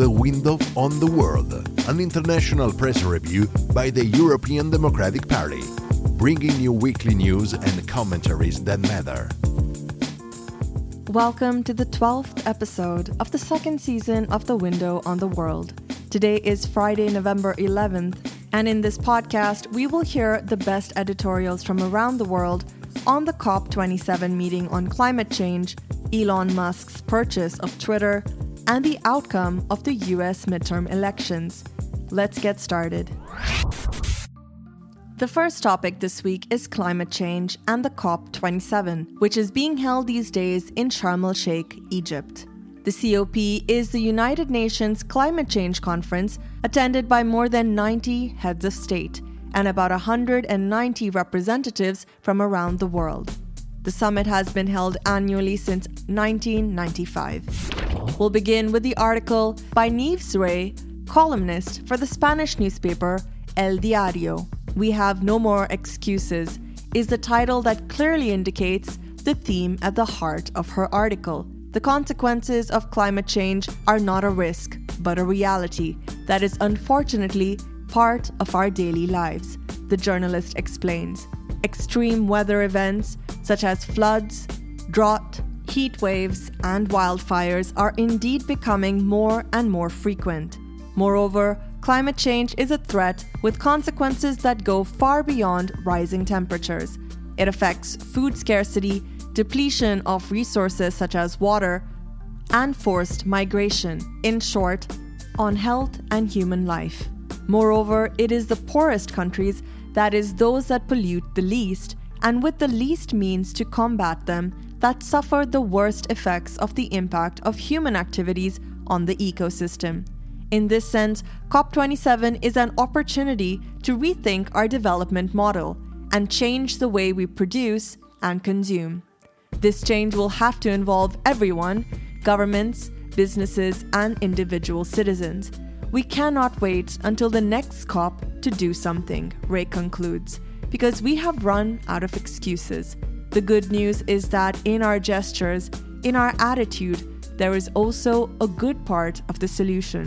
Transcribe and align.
The 0.00 0.08
Window 0.08 0.58
on 0.76 0.98
the 0.98 1.10
World, 1.10 1.52
an 1.86 2.00
international 2.00 2.72
press 2.72 3.02
review 3.02 3.48
by 3.74 3.90
the 3.90 4.06
European 4.06 4.70
Democratic 4.70 5.28
Party, 5.28 5.60
bringing 6.16 6.58
you 6.58 6.72
weekly 6.72 7.14
news 7.14 7.52
and 7.52 7.86
commentaries 7.86 8.64
that 8.64 8.80
matter. 8.80 9.28
Welcome 11.12 11.62
to 11.64 11.74
the 11.74 11.84
12th 11.84 12.46
episode 12.46 13.14
of 13.20 13.30
the 13.30 13.36
second 13.36 13.78
season 13.78 14.24
of 14.32 14.46
The 14.46 14.56
Window 14.56 15.02
on 15.04 15.18
the 15.18 15.28
World. 15.28 15.74
Today 16.08 16.36
is 16.36 16.64
Friday, 16.64 17.10
November 17.10 17.52
11th, 17.56 18.16
and 18.54 18.66
in 18.66 18.80
this 18.80 18.96
podcast, 18.96 19.70
we 19.74 19.86
will 19.86 20.00
hear 20.00 20.40
the 20.40 20.56
best 20.56 20.94
editorials 20.96 21.62
from 21.62 21.78
around 21.82 22.16
the 22.16 22.24
world 22.24 22.64
on 23.06 23.26
the 23.26 23.34
COP27 23.34 24.30
meeting 24.30 24.66
on 24.68 24.86
climate 24.86 25.30
change, 25.30 25.76
Elon 26.10 26.54
Musk's 26.54 27.02
purchase 27.02 27.58
of 27.58 27.78
Twitter, 27.78 28.24
and 28.70 28.84
the 28.84 29.00
outcome 29.04 29.66
of 29.68 29.82
the 29.82 29.94
US 30.14 30.44
midterm 30.44 30.88
elections. 30.92 31.64
Let's 32.12 32.38
get 32.38 32.60
started. 32.60 33.10
The 35.18 35.26
first 35.26 35.60
topic 35.64 35.98
this 35.98 36.22
week 36.22 36.46
is 36.50 36.68
climate 36.68 37.10
change 37.10 37.58
and 37.66 37.84
the 37.84 37.90
COP27, 37.90 39.18
which 39.18 39.36
is 39.36 39.50
being 39.50 39.76
held 39.76 40.06
these 40.06 40.30
days 40.30 40.70
in 40.76 40.88
Sharm 40.88 41.24
el 41.24 41.32
Sheikh, 41.32 41.80
Egypt. 41.90 42.46
The 42.84 42.92
COP 42.92 43.36
is 43.68 43.90
the 43.90 44.00
United 44.00 44.52
Nations 44.52 45.02
Climate 45.02 45.48
Change 45.48 45.82
Conference 45.82 46.38
attended 46.62 47.08
by 47.08 47.24
more 47.24 47.48
than 47.48 47.74
90 47.74 48.28
heads 48.28 48.64
of 48.64 48.72
state 48.72 49.20
and 49.54 49.66
about 49.66 49.90
190 49.90 51.10
representatives 51.10 52.06
from 52.22 52.40
around 52.40 52.78
the 52.78 52.86
world. 52.86 53.32
The 53.82 53.90
summit 53.90 54.26
has 54.26 54.52
been 54.52 54.66
held 54.66 54.98
annually 55.06 55.56
since 55.56 55.88
1995. 56.06 58.18
We'll 58.18 58.28
begin 58.28 58.72
with 58.72 58.82
the 58.82 58.94
article 58.98 59.56
by 59.72 59.88
Nieves 59.88 60.36
Rey, 60.36 60.74
columnist 61.08 61.86
for 61.86 61.96
the 61.96 62.06
Spanish 62.06 62.58
newspaper 62.58 63.20
El 63.56 63.78
Diario. 63.78 64.46
We 64.76 64.90
Have 64.90 65.22
No 65.22 65.38
More 65.38 65.66
Excuses 65.70 66.58
is 66.94 67.06
the 67.06 67.16
title 67.16 67.62
that 67.62 67.88
clearly 67.88 68.32
indicates 68.32 68.98
the 69.24 69.34
theme 69.34 69.78
at 69.80 69.94
the 69.94 70.04
heart 70.04 70.50
of 70.54 70.68
her 70.68 70.94
article. 70.94 71.46
The 71.70 71.80
consequences 71.80 72.70
of 72.70 72.90
climate 72.90 73.26
change 73.26 73.66
are 73.86 73.98
not 73.98 74.24
a 74.24 74.28
risk, 74.28 74.78
but 75.00 75.18
a 75.18 75.24
reality 75.24 75.96
that 76.26 76.42
is 76.42 76.58
unfortunately 76.60 77.58
part 77.88 78.30
of 78.40 78.54
our 78.54 78.68
daily 78.68 79.06
lives, 79.06 79.56
the 79.88 79.96
journalist 79.96 80.52
explains. 80.56 81.26
Extreme 81.64 82.26
weather 82.28 82.62
events 82.62 83.18
such 83.42 83.64
as 83.64 83.84
floods, 83.84 84.46
drought, 84.90 85.40
heat 85.68 86.00
waves, 86.02 86.50
and 86.64 86.88
wildfires 86.88 87.72
are 87.76 87.94
indeed 87.96 88.46
becoming 88.46 89.04
more 89.04 89.44
and 89.52 89.70
more 89.70 89.90
frequent. 89.90 90.58
Moreover, 90.96 91.60
climate 91.80 92.16
change 92.16 92.54
is 92.58 92.70
a 92.70 92.78
threat 92.78 93.24
with 93.42 93.58
consequences 93.58 94.36
that 94.38 94.64
go 94.64 94.84
far 94.84 95.22
beyond 95.22 95.72
rising 95.84 96.24
temperatures. 96.24 96.98
It 97.36 97.48
affects 97.48 97.96
food 97.96 98.36
scarcity, 98.36 99.02
depletion 99.32 100.02
of 100.06 100.30
resources 100.30 100.94
such 100.94 101.14
as 101.14 101.40
water, 101.40 101.84
and 102.52 102.76
forced 102.76 103.26
migration. 103.26 104.00
In 104.24 104.40
short, 104.40 104.86
on 105.38 105.56
health 105.56 106.00
and 106.10 106.28
human 106.28 106.66
life. 106.66 107.08
Moreover, 107.46 108.12
it 108.18 108.32
is 108.32 108.46
the 108.46 108.56
poorest 108.56 109.12
countries, 109.12 109.62
that 109.92 110.14
is, 110.14 110.34
those 110.34 110.68
that 110.68 110.88
pollute 110.88 111.34
the 111.34 111.42
least, 111.42 111.96
and 112.22 112.42
with 112.42 112.58
the 112.58 112.68
least 112.68 113.14
means 113.14 113.52
to 113.54 113.64
combat 113.64 114.26
them, 114.26 114.52
that 114.78 115.02
suffer 115.02 115.44
the 115.46 115.60
worst 115.60 116.10
effects 116.10 116.56
of 116.58 116.74
the 116.74 116.92
impact 116.94 117.40
of 117.40 117.58
human 117.58 117.96
activities 117.96 118.60
on 118.86 119.04
the 119.04 119.16
ecosystem. 119.16 120.06
In 120.50 120.66
this 120.66 120.88
sense, 120.88 121.22
COP27 121.48 122.44
is 122.44 122.56
an 122.56 122.72
opportunity 122.78 123.60
to 123.84 123.96
rethink 123.96 124.48
our 124.52 124.66
development 124.66 125.32
model 125.32 125.76
and 126.12 126.30
change 126.30 126.78
the 126.78 126.88
way 126.88 127.12
we 127.12 127.26
produce 127.26 127.96
and 128.22 128.42
consume. 128.42 129.02
This 129.60 129.82
change 129.82 130.14
will 130.14 130.28
have 130.28 130.58
to 130.60 130.70
involve 130.70 131.16
everyone 131.24 131.84
governments, 132.24 132.90
businesses, 133.16 133.84
and 133.92 134.18
individual 134.22 134.84
citizens. 134.84 135.50
We 135.90 136.02
cannot 136.02 136.60
wait 136.60 136.98
until 137.04 137.30
the 137.30 137.40
next 137.40 137.86
COP 137.86 138.24
to 138.42 138.50
do 138.50 138.72
something, 138.72 139.32
Rey 139.46 139.64
concludes, 139.64 140.40
because 140.70 141.02
we 141.02 141.14
have 141.16 141.44
run 141.44 141.80
out 141.88 142.02
of 142.02 142.16
excuses. 142.16 142.96
The 143.30 143.40
good 143.40 143.70
news 143.70 144.02
is 144.02 144.28
that 144.30 144.60
in 144.64 144.82
our 144.82 144.98
gestures, 144.98 145.70
in 146.02 146.16
our 146.16 146.34
attitude, 146.38 147.06
there 147.38 147.54
is 147.54 147.70
also 147.74 148.30
a 148.40 148.46
good 148.46 148.84
part 148.84 149.22
of 149.28 149.38
the 149.38 149.48
solution. 149.48 150.06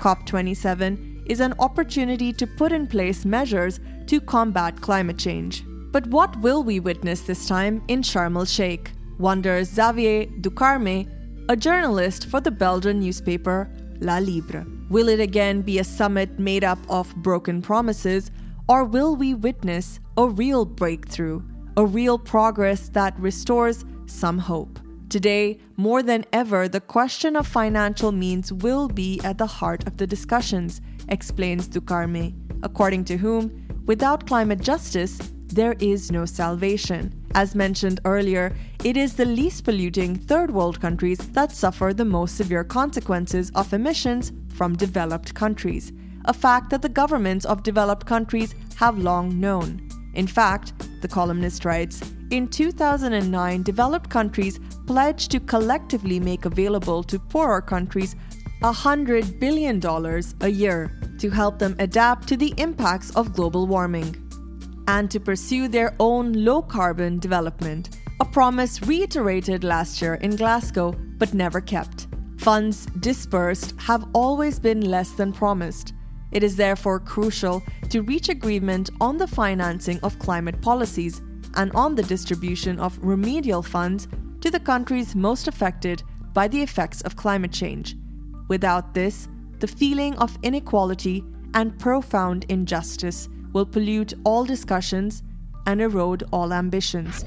COP27 0.00 1.22
is 1.26 1.40
an 1.40 1.54
opportunity 1.58 2.32
to 2.32 2.46
put 2.46 2.72
in 2.72 2.86
place 2.86 3.24
measures 3.24 3.80
to 4.06 4.20
combat 4.20 4.80
climate 4.80 5.18
change. 5.18 5.64
But 5.92 6.06
what 6.08 6.40
will 6.40 6.62
we 6.62 6.80
witness 6.80 7.22
this 7.22 7.46
time 7.46 7.82
in 7.88 8.02
Sharm 8.02 8.36
el 8.36 8.44
Sheikh? 8.44 8.90
Wonders 9.18 9.68
Xavier 9.68 10.26
Ducarme, 10.40 11.06
a 11.48 11.56
journalist 11.56 12.26
for 12.26 12.40
the 12.40 12.50
Belgian 12.50 12.98
newspaper 13.00 13.70
La 14.00 14.18
Libre. 14.18 14.66
Will 14.92 15.08
it 15.08 15.20
again 15.20 15.62
be 15.62 15.78
a 15.78 15.84
summit 15.84 16.38
made 16.38 16.64
up 16.64 16.78
of 16.90 17.16
broken 17.16 17.62
promises, 17.62 18.30
or 18.68 18.84
will 18.84 19.16
we 19.16 19.32
witness 19.32 20.00
a 20.18 20.28
real 20.28 20.66
breakthrough, 20.66 21.40
a 21.78 21.86
real 21.86 22.18
progress 22.18 22.90
that 22.90 23.18
restores 23.18 23.86
some 24.04 24.36
hope? 24.36 24.78
Today, 25.08 25.58
more 25.78 26.02
than 26.02 26.26
ever, 26.34 26.68
the 26.68 26.82
question 26.82 27.36
of 27.36 27.46
financial 27.46 28.12
means 28.12 28.52
will 28.52 28.86
be 28.86 29.18
at 29.24 29.38
the 29.38 29.46
heart 29.46 29.86
of 29.86 29.96
the 29.96 30.06
discussions, 30.06 30.82
explains 31.08 31.68
Ducarme, 31.68 32.34
according 32.62 33.04
to 33.06 33.16
whom, 33.16 33.66
without 33.86 34.26
climate 34.26 34.60
justice, 34.60 35.18
there 35.52 35.76
is 35.78 36.10
no 36.10 36.24
salvation. 36.24 37.12
As 37.34 37.54
mentioned 37.54 38.00
earlier, 38.04 38.54
it 38.84 38.96
is 38.96 39.14
the 39.14 39.24
least 39.24 39.64
polluting 39.64 40.16
third 40.16 40.50
world 40.50 40.80
countries 40.80 41.18
that 41.32 41.52
suffer 41.52 41.92
the 41.92 42.04
most 42.04 42.36
severe 42.36 42.64
consequences 42.64 43.50
of 43.54 43.72
emissions 43.72 44.32
from 44.48 44.76
developed 44.76 45.34
countries, 45.34 45.92
a 46.24 46.32
fact 46.32 46.70
that 46.70 46.82
the 46.82 46.88
governments 46.88 47.44
of 47.44 47.62
developed 47.62 48.06
countries 48.06 48.54
have 48.76 48.98
long 48.98 49.38
known. 49.38 49.88
In 50.14 50.26
fact, 50.26 50.72
the 51.00 51.08
columnist 51.08 51.64
writes, 51.64 52.02
in 52.30 52.48
2009, 52.48 53.62
developed 53.62 54.08
countries 54.08 54.58
pledged 54.86 55.30
to 55.32 55.40
collectively 55.40 56.18
make 56.18 56.44
available 56.44 57.02
to 57.02 57.18
poorer 57.18 57.60
countries 57.60 58.16
$100 58.62 59.38
billion 59.40 59.82
a 60.40 60.48
year 60.48 60.98
to 61.18 61.28
help 61.28 61.58
them 61.58 61.76
adapt 61.78 62.28
to 62.28 62.36
the 62.36 62.54
impacts 62.56 63.14
of 63.16 63.34
global 63.34 63.66
warming 63.66 64.21
and 64.88 65.10
to 65.10 65.20
pursue 65.20 65.68
their 65.68 65.94
own 66.00 66.32
low 66.32 66.62
carbon 66.62 67.18
development, 67.18 67.98
a 68.20 68.24
promise 68.24 68.82
reiterated 68.82 69.64
last 69.64 70.00
year 70.00 70.14
in 70.14 70.36
Glasgow 70.36 70.92
but 71.18 71.34
never 71.34 71.60
kept. 71.60 72.08
Funds 72.38 72.86
disbursed 73.00 73.74
have 73.80 74.04
always 74.12 74.58
been 74.58 74.80
less 74.80 75.12
than 75.12 75.32
promised. 75.32 75.94
It 76.32 76.42
is 76.42 76.56
therefore 76.56 76.98
crucial 76.98 77.62
to 77.90 78.02
reach 78.02 78.28
agreement 78.28 78.90
on 79.00 79.16
the 79.16 79.26
financing 79.26 80.00
of 80.02 80.18
climate 80.18 80.60
policies 80.60 81.20
and 81.54 81.70
on 81.72 81.94
the 81.94 82.02
distribution 82.02 82.80
of 82.80 82.98
remedial 83.02 83.62
funds 83.62 84.08
to 84.40 84.50
the 84.50 84.60
countries 84.60 85.14
most 85.14 85.46
affected 85.46 86.02
by 86.32 86.48
the 86.48 86.62
effects 86.62 87.02
of 87.02 87.16
climate 87.16 87.52
change. 87.52 87.96
Without 88.48 88.94
this, 88.94 89.28
the 89.60 89.66
feeling 89.66 90.16
of 90.18 90.36
inequality 90.42 91.22
and 91.54 91.78
profound 91.78 92.44
injustice 92.48 93.28
will 93.52 93.66
pollute 93.66 94.14
all 94.24 94.44
discussions 94.44 95.22
and 95.66 95.80
erode 95.80 96.24
all 96.32 96.52
ambitions. 96.52 97.24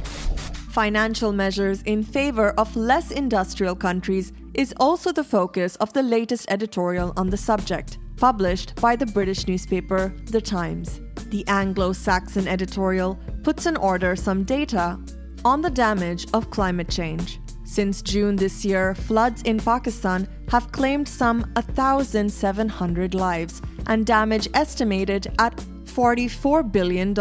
Financial 0.72 1.32
measures 1.32 1.82
in 1.84 2.04
favor 2.04 2.50
of 2.58 2.76
less 2.76 3.12
industrial 3.12 3.76
countries 3.76 4.34
is 4.54 4.74
also 4.78 5.12
the 5.12 5.24
focus 5.24 5.76
of 5.78 5.94
the 5.94 6.04
latest 6.04 6.46
editorial 6.50 7.14
on 7.16 7.30
the 7.30 7.38
subject, 7.38 7.98
published 8.18 8.76
by 8.82 8.96
the 8.96 9.06
British 9.06 9.48
newspaper 9.48 10.14
The 10.26 10.42
Times. 10.42 11.00
The 11.30 11.48
Anglo 11.48 11.94
Saxon 11.94 12.48
editorial 12.48 13.18
puts 13.44 13.66
in 13.66 13.78
order 13.78 14.16
some 14.16 14.44
data 14.44 15.00
on 15.46 15.62
the 15.62 15.70
damage 15.70 16.26
of 16.34 16.50
climate 16.50 16.90
change. 16.90 17.40
Since 17.64 18.02
June 18.02 18.36
this 18.36 18.66
year, 18.66 18.96
floods 18.96 19.42
in 19.44 19.60
Pakistan 19.60 20.28
have 20.50 20.72
claimed 20.72 21.08
some 21.08 21.42
1,700 21.54 23.14
lives 23.14 23.62
and 23.88 24.06
damage 24.06 24.48
estimated 24.54 25.34
at 25.40 25.64
$44 25.96 26.72
billion. 26.74 27.16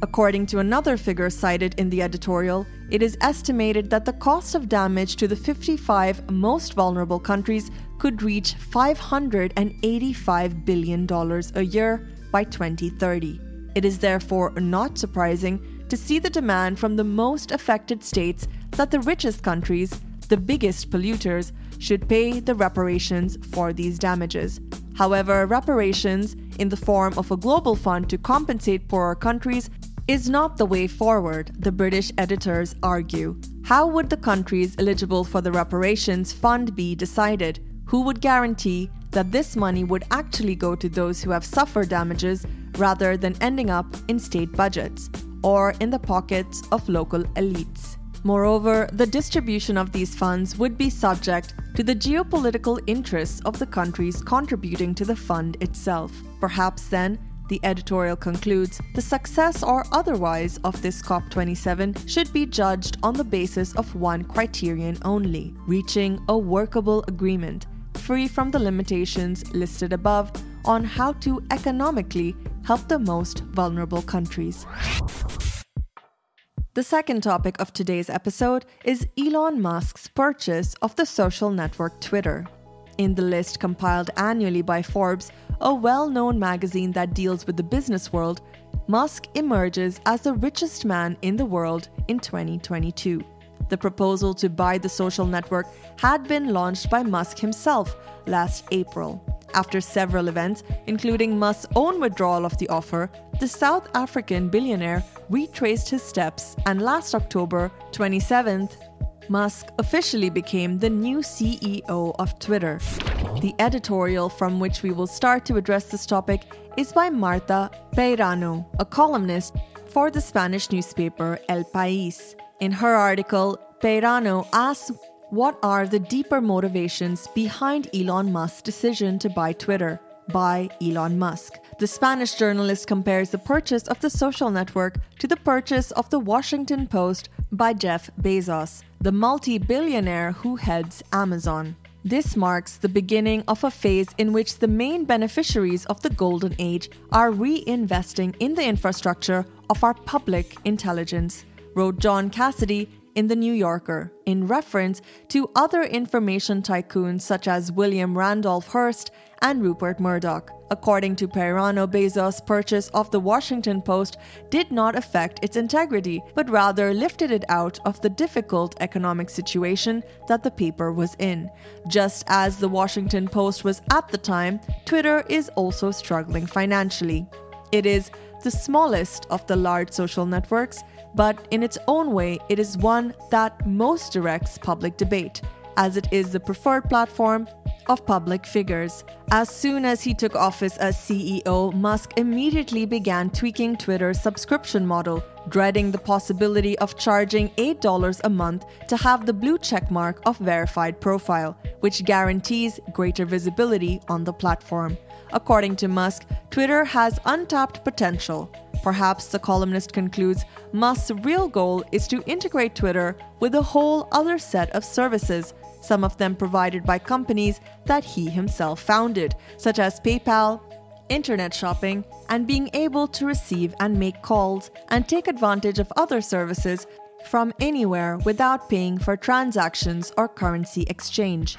According 0.00 0.46
to 0.46 0.58
another 0.58 0.96
figure 0.96 1.28
cited 1.28 1.78
in 1.78 1.90
the 1.90 2.00
editorial, 2.00 2.66
it 2.90 3.02
is 3.02 3.18
estimated 3.20 3.90
that 3.90 4.06
the 4.06 4.14
cost 4.14 4.54
of 4.54 4.70
damage 4.70 5.16
to 5.16 5.28
the 5.28 5.36
55 5.36 6.30
most 6.30 6.72
vulnerable 6.72 7.20
countries 7.20 7.70
could 7.98 8.22
reach 8.22 8.54
$585 8.54 10.64
billion 10.64 11.06
a 11.54 11.62
year 11.62 12.08
by 12.32 12.44
2030. 12.44 13.38
It 13.74 13.84
is 13.84 13.98
therefore 13.98 14.52
not 14.52 14.96
surprising 14.96 15.84
to 15.90 15.96
see 15.96 16.18
the 16.18 16.30
demand 16.30 16.78
from 16.78 16.96
the 16.96 17.04
most 17.04 17.50
affected 17.50 18.02
states 18.02 18.48
that 18.72 18.90
the 18.90 19.00
richest 19.00 19.42
countries, 19.42 20.00
the 20.28 20.38
biggest 20.38 20.90
polluters, 20.90 21.52
should 21.78 22.08
pay 22.08 22.40
the 22.40 22.54
reparations 22.54 23.36
for 23.52 23.74
these 23.74 23.98
damages. 23.98 24.58
However, 24.94 25.46
reparations 25.46 26.36
in 26.58 26.68
the 26.68 26.76
form 26.76 27.14
of 27.16 27.30
a 27.30 27.36
global 27.36 27.74
fund 27.74 28.08
to 28.10 28.18
compensate 28.18 28.88
poorer 28.88 29.14
countries 29.14 29.68
is 30.06 30.28
not 30.28 30.56
the 30.56 30.66
way 30.66 30.86
forward, 30.86 31.50
the 31.58 31.72
British 31.72 32.12
editors 32.18 32.74
argue. 32.82 33.36
How 33.64 33.86
would 33.86 34.10
the 34.10 34.16
countries 34.16 34.76
eligible 34.78 35.24
for 35.24 35.40
the 35.40 35.50
reparations 35.50 36.32
fund 36.32 36.76
be 36.76 36.94
decided? 36.94 37.60
Who 37.86 38.02
would 38.02 38.20
guarantee 38.20 38.90
that 39.10 39.32
this 39.32 39.56
money 39.56 39.82
would 39.84 40.04
actually 40.10 40.54
go 40.54 40.74
to 40.74 40.88
those 40.88 41.22
who 41.22 41.30
have 41.30 41.44
suffered 41.44 41.88
damages 41.88 42.46
rather 42.76 43.16
than 43.16 43.36
ending 43.40 43.70
up 43.70 43.86
in 44.08 44.18
state 44.18 44.52
budgets 44.52 45.08
or 45.42 45.74
in 45.80 45.90
the 45.90 45.98
pockets 45.98 46.62
of 46.70 46.88
local 46.88 47.24
elites? 47.34 47.96
Moreover, 48.26 48.88
the 48.90 49.06
distribution 49.06 49.76
of 49.76 49.92
these 49.92 50.14
funds 50.14 50.56
would 50.56 50.78
be 50.78 50.88
subject 50.88 51.54
to 51.74 51.82
the 51.82 51.94
geopolitical 51.94 52.80
interests 52.86 53.42
of 53.44 53.58
the 53.58 53.66
countries 53.66 54.22
contributing 54.22 54.94
to 54.94 55.04
the 55.04 55.14
fund 55.14 55.58
itself. 55.60 56.10
Perhaps 56.40 56.88
then, 56.88 57.18
the 57.50 57.60
editorial 57.62 58.16
concludes 58.16 58.80
the 58.94 59.02
success 59.02 59.62
or 59.62 59.84
otherwise 59.92 60.58
of 60.64 60.80
this 60.80 61.02
COP27 61.02 62.08
should 62.08 62.32
be 62.32 62.46
judged 62.46 62.96
on 63.02 63.12
the 63.12 63.22
basis 63.22 63.76
of 63.76 63.94
one 63.94 64.24
criterion 64.24 64.96
only 65.04 65.52
reaching 65.66 66.18
a 66.30 66.38
workable 66.38 67.04
agreement, 67.08 67.66
free 67.92 68.26
from 68.26 68.50
the 68.50 68.58
limitations 68.58 69.44
listed 69.54 69.92
above 69.92 70.32
on 70.64 70.82
how 70.82 71.12
to 71.12 71.42
economically 71.50 72.34
help 72.64 72.88
the 72.88 72.98
most 72.98 73.40
vulnerable 73.52 74.00
countries. 74.00 74.64
The 76.74 76.82
second 76.82 77.22
topic 77.22 77.60
of 77.60 77.72
today's 77.72 78.10
episode 78.10 78.64
is 78.84 79.06
Elon 79.16 79.62
Musk's 79.62 80.08
purchase 80.08 80.74
of 80.82 80.96
the 80.96 81.06
social 81.06 81.50
network 81.50 82.00
Twitter. 82.00 82.44
In 82.98 83.14
the 83.14 83.22
list 83.22 83.60
compiled 83.60 84.10
annually 84.16 84.60
by 84.60 84.82
Forbes, 84.82 85.30
a 85.60 85.72
well 85.72 86.10
known 86.10 86.36
magazine 86.36 86.90
that 86.90 87.14
deals 87.14 87.46
with 87.46 87.56
the 87.56 87.62
business 87.62 88.12
world, 88.12 88.40
Musk 88.88 89.26
emerges 89.36 90.00
as 90.04 90.22
the 90.22 90.34
richest 90.34 90.84
man 90.84 91.16
in 91.22 91.36
the 91.36 91.44
world 91.44 91.90
in 92.08 92.18
2022. 92.18 93.22
The 93.68 93.78
proposal 93.78 94.34
to 94.34 94.48
buy 94.48 94.76
the 94.78 94.88
social 94.88 95.26
network 95.26 95.66
had 96.00 96.26
been 96.26 96.48
launched 96.48 96.90
by 96.90 97.04
Musk 97.04 97.38
himself 97.38 97.94
last 98.26 98.64
April. 98.72 99.33
After 99.54 99.80
several 99.80 100.28
events, 100.28 100.64
including 100.86 101.38
Musk's 101.38 101.66
own 101.76 102.00
withdrawal 102.00 102.44
of 102.44 102.58
the 102.58 102.68
offer, 102.68 103.08
the 103.38 103.48
South 103.48 103.88
African 103.94 104.48
billionaire 104.48 105.02
retraced 105.30 105.88
his 105.88 106.02
steps 106.02 106.56
and 106.66 106.82
last 106.82 107.14
October 107.14 107.70
27th, 107.92 108.72
Musk 109.28 109.68
officially 109.78 110.28
became 110.28 110.78
the 110.78 110.90
new 110.90 111.18
CEO 111.18 112.14
of 112.18 112.38
Twitter. 112.38 112.78
The 113.40 113.54
editorial 113.58 114.28
from 114.28 114.60
which 114.60 114.82
we 114.82 114.90
will 114.90 115.06
start 115.06 115.44
to 115.46 115.56
address 115.56 115.86
this 115.86 116.04
topic 116.04 116.42
is 116.76 116.92
by 116.92 117.08
Marta 117.08 117.70
Peirano, 117.96 118.66
a 118.78 118.84
columnist 118.84 119.54
for 119.86 120.10
the 120.10 120.20
Spanish 120.20 120.70
newspaper 120.70 121.38
El 121.48 121.64
País. 121.64 122.34
In 122.60 122.72
her 122.72 122.94
article, 122.94 123.58
Peirano 123.80 124.46
asks 124.52 124.90
what 125.34 125.58
are 125.64 125.84
the 125.84 125.98
deeper 125.98 126.40
motivations 126.40 127.26
behind 127.34 127.90
Elon 127.92 128.30
Musk's 128.30 128.62
decision 128.62 129.18
to 129.18 129.28
buy 129.28 129.52
Twitter 129.52 129.98
by 130.32 130.68
Elon 130.80 131.18
Musk. 131.18 131.54
The 131.80 131.88
Spanish 131.88 132.34
journalist 132.34 132.86
compares 132.86 133.30
the 133.30 133.38
purchase 133.38 133.82
of 133.88 133.98
the 133.98 134.10
social 134.10 134.48
network 134.48 134.98
to 135.18 135.26
the 135.26 135.36
purchase 135.36 135.90
of 135.90 136.08
the 136.10 136.20
Washington 136.20 136.86
Post 136.86 137.30
by 137.50 137.72
Jeff 137.72 138.10
Bezos, 138.22 138.84
the 139.00 139.10
multi 139.10 139.58
billionaire 139.58 140.30
who 140.30 140.54
heads 140.54 141.02
Amazon. 141.12 141.74
This 142.04 142.36
marks 142.36 142.76
the 142.76 142.88
beginning 142.88 143.42
of 143.48 143.64
a 143.64 143.72
phase 143.72 144.14
in 144.18 144.32
which 144.32 144.60
the 144.60 144.68
main 144.68 145.04
beneficiaries 145.04 145.84
of 145.86 146.00
the 146.02 146.10
Golden 146.10 146.54
Age 146.60 146.90
are 147.10 147.32
reinvesting 147.32 148.36
in 148.38 148.54
the 148.54 148.64
infrastructure 148.64 149.44
of 149.68 149.82
our 149.82 149.94
public 149.94 150.56
intelligence, 150.64 151.44
wrote 151.74 151.98
John 151.98 152.30
Cassidy 152.30 152.88
in 153.14 153.26
The 153.28 153.36
New 153.36 153.52
Yorker, 153.52 154.12
in 154.26 154.46
reference 154.46 155.00
to 155.28 155.50
other 155.54 155.82
information 155.82 156.62
tycoons 156.62 157.22
such 157.22 157.48
as 157.48 157.72
William 157.72 158.16
Randolph 158.16 158.66
Hearst 158.68 159.10
and 159.42 159.62
Rupert 159.62 160.00
Murdoch. 160.00 160.50
According 160.70 161.16
to 161.16 161.28
Peirano, 161.28 161.86
Bezos' 161.86 162.44
purchase 162.44 162.88
of 162.88 163.10
the 163.10 163.20
Washington 163.20 163.82
Post 163.82 164.16
did 164.50 164.72
not 164.72 164.96
affect 164.96 165.38
its 165.44 165.56
integrity, 165.56 166.22
but 166.34 166.48
rather 166.48 166.94
lifted 166.94 167.30
it 167.30 167.44
out 167.48 167.78
of 167.84 168.00
the 168.00 168.08
difficult 168.08 168.74
economic 168.80 169.28
situation 169.30 170.02
that 170.26 170.42
the 170.42 170.50
paper 170.50 170.92
was 170.92 171.14
in. 171.18 171.50
Just 171.88 172.24
as 172.28 172.58
the 172.58 172.68
Washington 172.68 173.28
Post 173.28 173.62
was 173.62 173.82
at 173.92 174.08
the 174.08 174.18
time, 174.18 174.58
Twitter 174.86 175.24
is 175.28 175.50
also 175.50 175.90
struggling 175.90 176.46
financially. 176.46 177.26
It 177.70 177.86
is 177.86 178.10
the 178.42 178.50
smallest 178.50 179.26
of 179.30 179.46
the 179.46 179.56
large 179.56 179.92
social 179.92 180.26
networks, 180.26 180.82
but 181.14 181.46
in 181.50 181.62
its 181.62 181.78
own 181.88 182.12
way, 182.12 182.38
it 182.48 182.58
is 182.58 182.78
one 182.78 183.14
that 183.30 183.66
most 183.66 184.12
directs 184.12 184.58
public 184.58 184.96
debate, 184.96 185.42
as 185.76 185.96
it 185.96 186.08
is 186.12 186.32
the 186.32 186.40
preferred 186.40 186.88
platform 186.88 187.48
of 187.86 188.04
public 188.06 188.46
figures. 188.46 189.04
As 189.30 189.48
soon 189.48 189.84
as 189.84 190.02
he 190.02 190.14
took 190.14 190.34
office 190.34 190.76
as 190.78 190.96
CEO, 190.96 191.72
Musk 191.74 192.12
immediately 192.16 192.86
began 192.86 193.30
tweaking 193.30 193.76
Twitter's 193.76 194.20
subscription 194.20 194.86
model, 194.86 195.22
dreading 195.48 195.90
the 195.90 195.98
possibility 195.98 196.78
of 196.78 196.96
charging 196.98 197.50
$8 197.50 198.20
a 198.24 198.28
month 198.28 198.64
to 198.88 198.96
have 198.96 199.26
the 199.26 199.32
blue 199.32 199.58
checkmark 199.58 200.20
of 200.26 200.38
verified 200.38 201.00
profile, 201.00 201.56
which 201.80 202.04
guarantees 202.04 202.80
greater 202.92 203.24
visibility 203.24 204.00
on 204.08 204.24
the 204.24 204.32
platform. 204.32 204.96
According 205.32 205.76
to 205.76 205.88
Musk, 205.88 206.26
Twitter 206.50 206.84
has 206.84 207.18
untapped 207.26 207.84
potential. 207.84 208.50
Perhaps 208.82 209.28
the 209.28 209.38
columnist 209.38 209.92
concludes 209.92 210.44
Musk's 210.72 211.10
real 211.24 211.48
goal 211.48 211.84
is 211.92 212.06
to 212.08 212.22
integrate 212.26 212.74
Twitter 212.74 213.16
with 213.40 213.54
a 213.54 213.62
whole 213.62 214.08
other 214.12 214.38
set 214.38 214.70
of 214.70 214.84
services 214.84 215.54
some 215.84 216.02
of 216.02 216.16
them 216.16 216.34
provided 216.34 216.84
by 216.84 216.98
companies 216.98 217.60
that 217.84 218.04
he 218.04 218.30
himself 218.30 218.80
founded, 218.80 219.34
such 219.58 219.78
as 219.78 220.00
PayPal, 220.00 220.60
internet 221.08 221.54
shopping, 221.54 222.04
and 222.28 222.46
being 222.46 222.70
able 222.72 223.06
to 223.08 223.26
receive 223.26 223.74
and 223.80 223.98
make 223.98 224.22
calls 224.22 224.70
and 224.88 225.08
take 225.08 225.28
advantage 225.28 225.78
of 225.78 225.92
other 225.96 226.20
services 226.20 226.86
from 227.26 227.52
anywhere 227.60 228.18
without 228.18 228.68
paying 228.68 228.98
for 228.98 229.16
transactions 229.16 230.12
or 230.16 230.28
currency 230.28 230.82
exchange. 230.88 231.56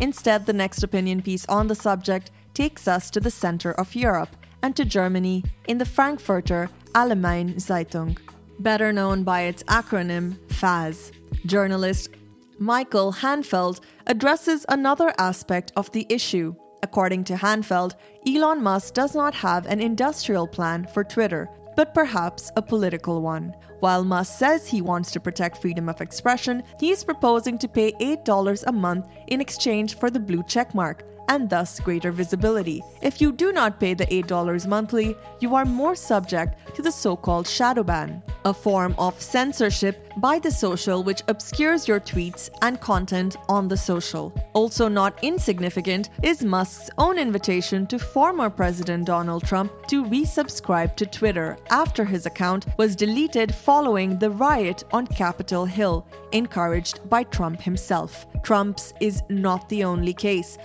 Instead, 0.00 0.46
the 0.46 0.52
next 0.52 0.82
opinion 0.82 1.22
piece 1.22 1.46
on 1.46 1.66
the 1.66 1.74
subject 1.74 2.30
takes 2.54 2.86
us 2.86 3.10
to 3.10 3.20
the 3.20 3.30
center 3.30 3.72
of 3.72 3.94
Europe 3.94 4.34
and 4.62 4.74
to 4.76 4.84
Germany 4.84 5.44
in 5.66 5.78
the 5.78 5.84
Frankfurter 5.84 6.68
Allgemeine 6.94 7.54
Zeitung, 7.56 8.16
better 8.60 8.92
known 8.92 9.24
by 9.24 9.42
its 9.42 9.62
acronym 9.64 10.36
FAZ. 10.52 11.12
Journalist 11.46 12.10
Michael 12.58 13.12
Hanfeld 13.12 13.80
addresses 14.06 14.66
another 14.68 15.12
aspect 15.18 15.72
of 15.76 15.90
the 15.92 16.06
issue. 16.08 16.54
According 16.82 17.24
to 17.24 17.34
Hanfeld, 17.34 17.94
Elon 18.26 18.62
Musk 18.62 18.94
does 18.94 19.14
not 19.14 19.34
have 19.34 19.66
an 19.66 19.80
industrial 19.80 20.46
plan 20.46 20.86
for 20.86 21.02
Twitter, 21.02 21.48
but 21.76 21.94
perhaps 21.94 22.50
a 22.56 22.62
political 22.62 23.20
one. 23.22 23.54
While 23.80 24.04
Musk 24.04 24.38
says 24.38 24.66
he 24.66 24.82
wants 24.82 25.10
to 25.12 25.20
protect 25.20 25.62
freedom 25.62 25.88
of 25.88 26.00
expression, 26.00 26.62
he 26.80 26.90
is 26.90 27.04
proposing 27.04 27.58
to 27.58 27.68
pay 27.68 27.92
$8 27.92 28.64
a 28.66 28.72
month 28.72 29.06
in 29.28 29.40
exchange 29.40 29.96
for 29.96 30.10
the 30.10 30.20
blue 30.20 30.42
checkmark, 30.42 31.02
and 31.28 31.48
thus 31.48 31.80
greater 31.80 32.10
visibility. 32.10 32.82
If 33.02 33.20
you 33.20 33.32
do 33.32 33.52
not 33.52 33.78
pay 33.78 33.94
the 33.94 34.06
$8 34.06 34.66
monthly, 34.66 35.16
you 35.40 35.54
are 35.54 35.64
more 35.64 35.94
subject 35.94 36.74
to 36.74 36.82
the 36.82 36.90
so 36.90 37.16
called 37.16 37.46
shadow 37.46 37.82
ban, 37.82 38.22
a 38.44 38.52
form 38.52 38.94
of 38.98 39.20
censorship 39.20 40.12
by 40.18 40.38
the 40.38 40.50
social 40.50 41.02
which 41.02 41.22
obscures 41.28 41.86
your 41.86 42.00
tweets 42.00 42.50
and 42.62 42.80
content 42.80 43.36
on 43.48 43.68
the 43.68 43.76
social. 43.76 44.32
Also, 44.54 44.88
not 44.88 45.22
insignificant 45.22 46.10
is 46.22 46.44
Musk's 46.44 46.90
own 46.98 47.18
invitation 47.18 47.86
to 47.86 47.98
former 47.98 48.50
President 48.50 49.04
Donald 49.04 49.44
Trump 49.44 49.70
to 49.88 50.04
resubscribe 50.04 50.96
to 50.96 51.06
Twitter 51.06 51.56
after 51.70 52.04
his 52.04 52.26
account 52.26 52.66
was 52.78 52.96
deleted 52.96 53.54
following 53.54 54.18
the 54.18 54.30
riot 54.30 54.82
on 54.92 55.06
Capitol 55.06 55.64
Hill, 55.64 56.06
encouraged 56.32 57.08
by 57.08 57.22
Trump 57.24 57.60
himself. 57.60 58.26
Trump's 58.42 58.92
is 59.00 59.22
not 59.28 59.68
the 59.68 59.84
only 59.84 60.14
case. 60.14 60.58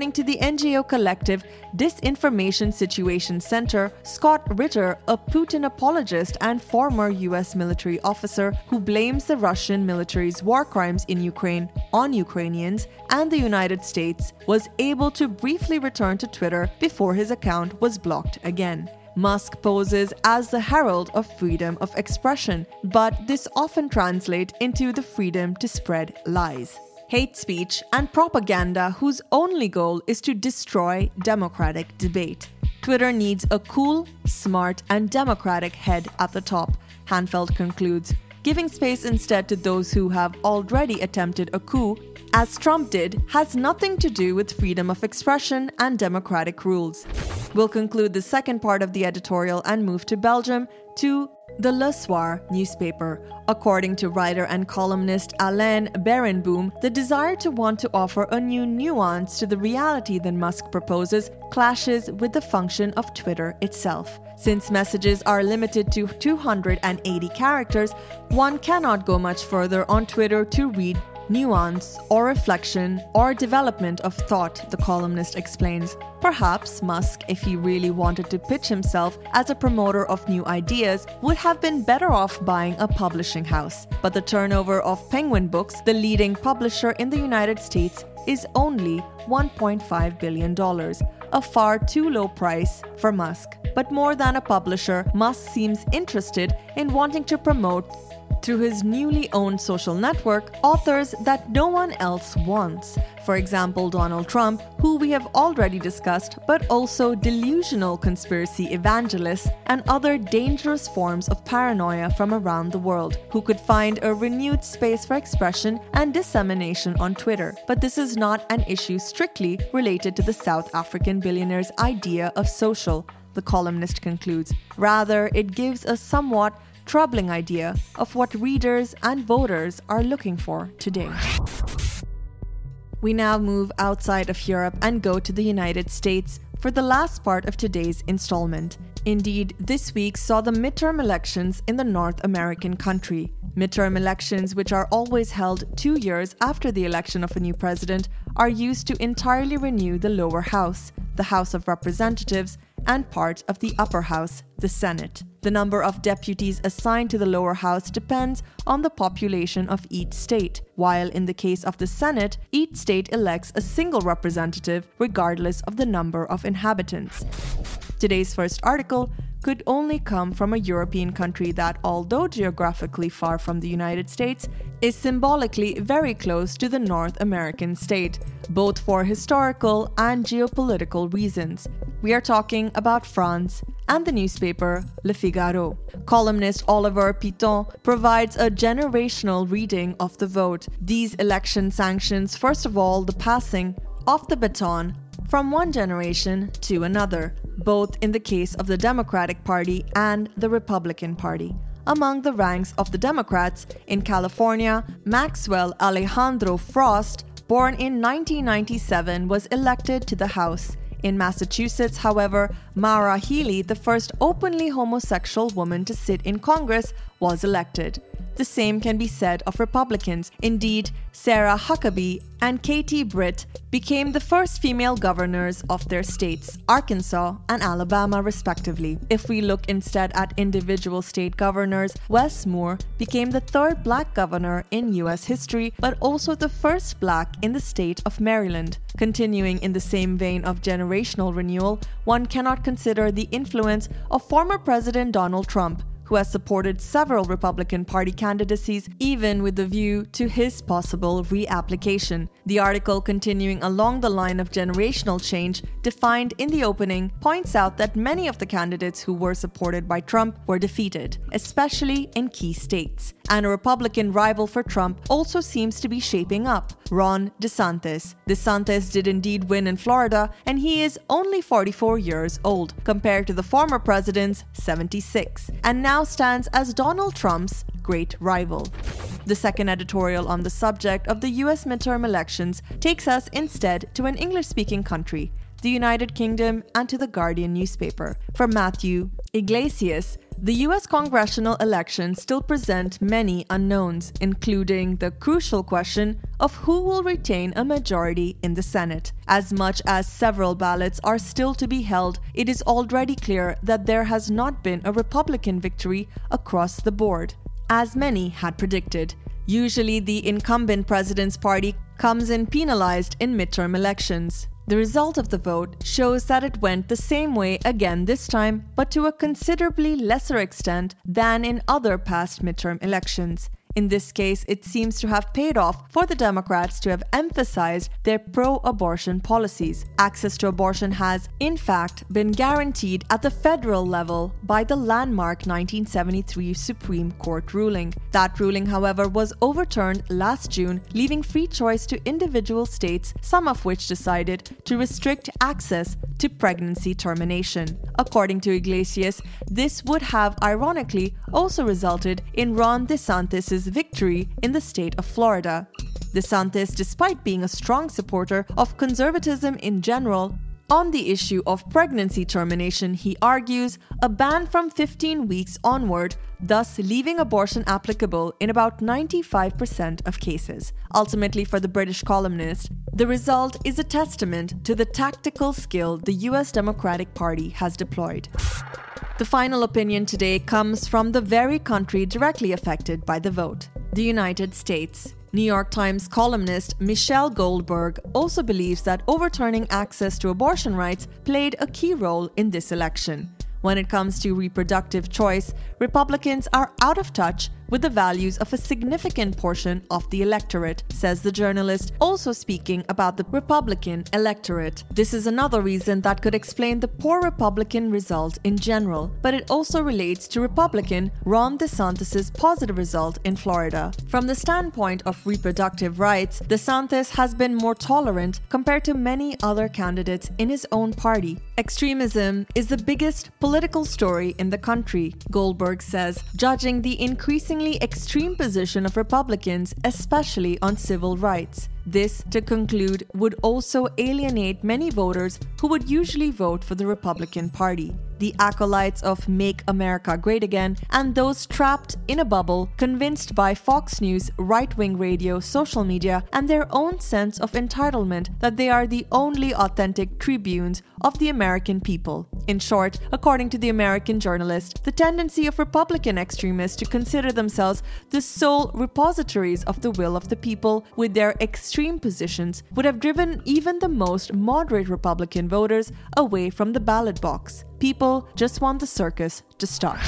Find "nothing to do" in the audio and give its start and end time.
43.56-44.36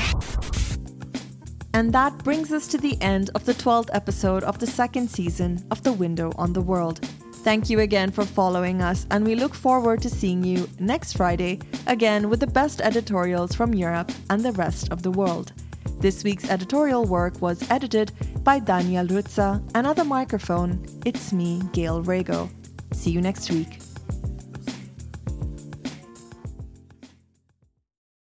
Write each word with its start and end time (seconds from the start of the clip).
And 1.72 1.90
that 1.94 2.22
brings 2.22 2.52
us 2.52 2.68
to 2.68 2.76
the 2.76 3.00
end 3.00 3.30
of 3.34 3.46
the 3.46 3.54
12th 3.54 3.88
episode 3.94 4.44
of 4.44 4.58
the 4.58 4.66
second 4.66 5.08
season 5.08 5.64
of 5.70 5.82
The 5.82 5.92
Window 5.94 6.32
on 6.36 6.52
the 6.52 6.60
World. 6.60 7.02
Thank 7.36 7.70
you 7.70 7.80
again 7.80 8.10
for 8.10 8.26
following 8.26 8.82
us, 8.82 9.06
and 9.10 9.24
we 9.24 9.34
look 9.34 9.54
forward 9.54 10.02
to 10.02 10.10
seeing 10.10 10.44
you 10.44 10.68
next 10.78 11.14
Friday 11.14 11.60
again 11.86 12.28
with 12.28 12.40
the 12.40 12.46
best 12.46 12.82
editorials 12.82 13.54
from 13.54 13.72
Europe 13.72 14.12
and 14.28 14.44
the 14.44 14.52
rest 14.52 14.92
of 14.92 15.02
the 15.02 15.10
world. 15.10 15.54
This 15.98 16.22
week's 16.22 16.50
editorial 16.50 17.06
work 17.06 17.40
was 17.40 17.68
edited 17.70 18.12
by 18.44 18.58
Daniel 18.58 19.06
Rutza, 19.06 19.62
and 19.74 19.86
at 19.86 19.96
the 19.96 20.04
microphone, 20.04 20.84
it's 21.06 21.32
me, 21.32 21.62
Gail 21.72 22.04
Rago. 22.04 22.50
See 22.92 23.10
you 23.10 23.22
next 23.22 23.50
week. 23.50 23.78